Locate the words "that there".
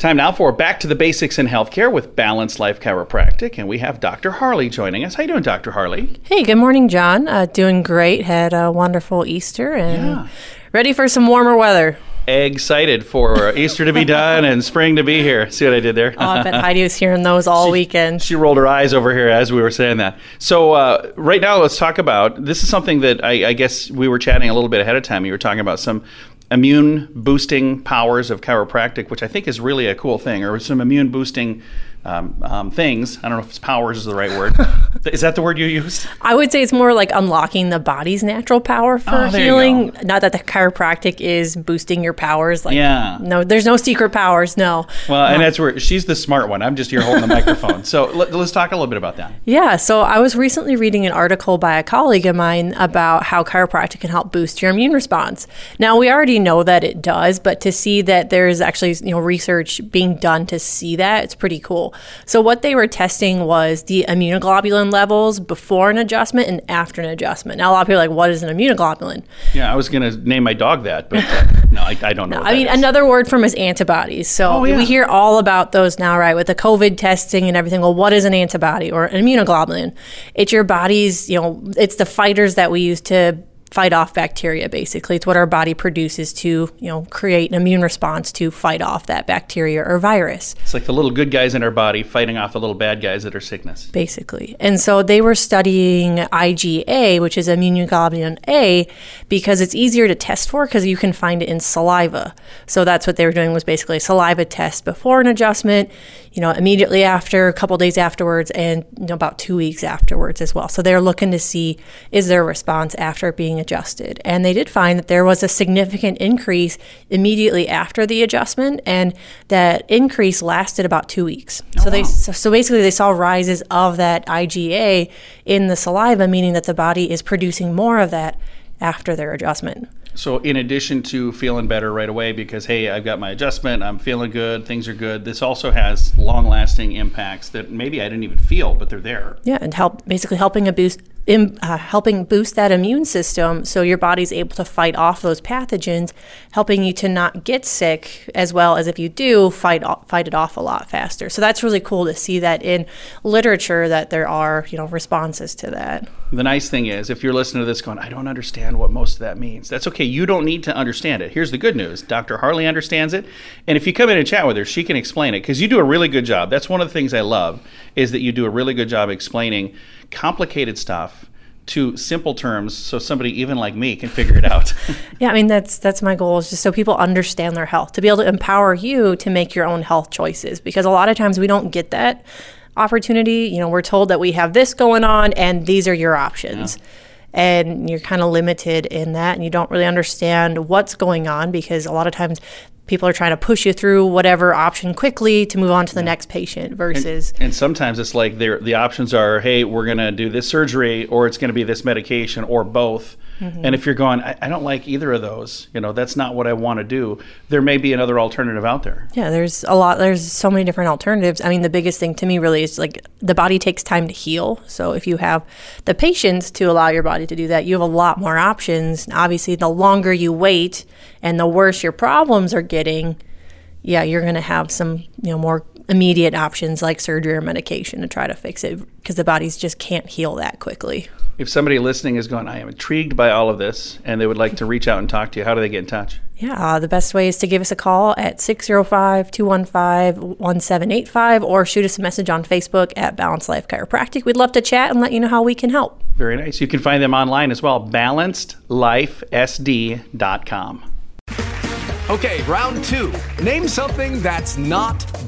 114.98-115.24, 153.88-154.26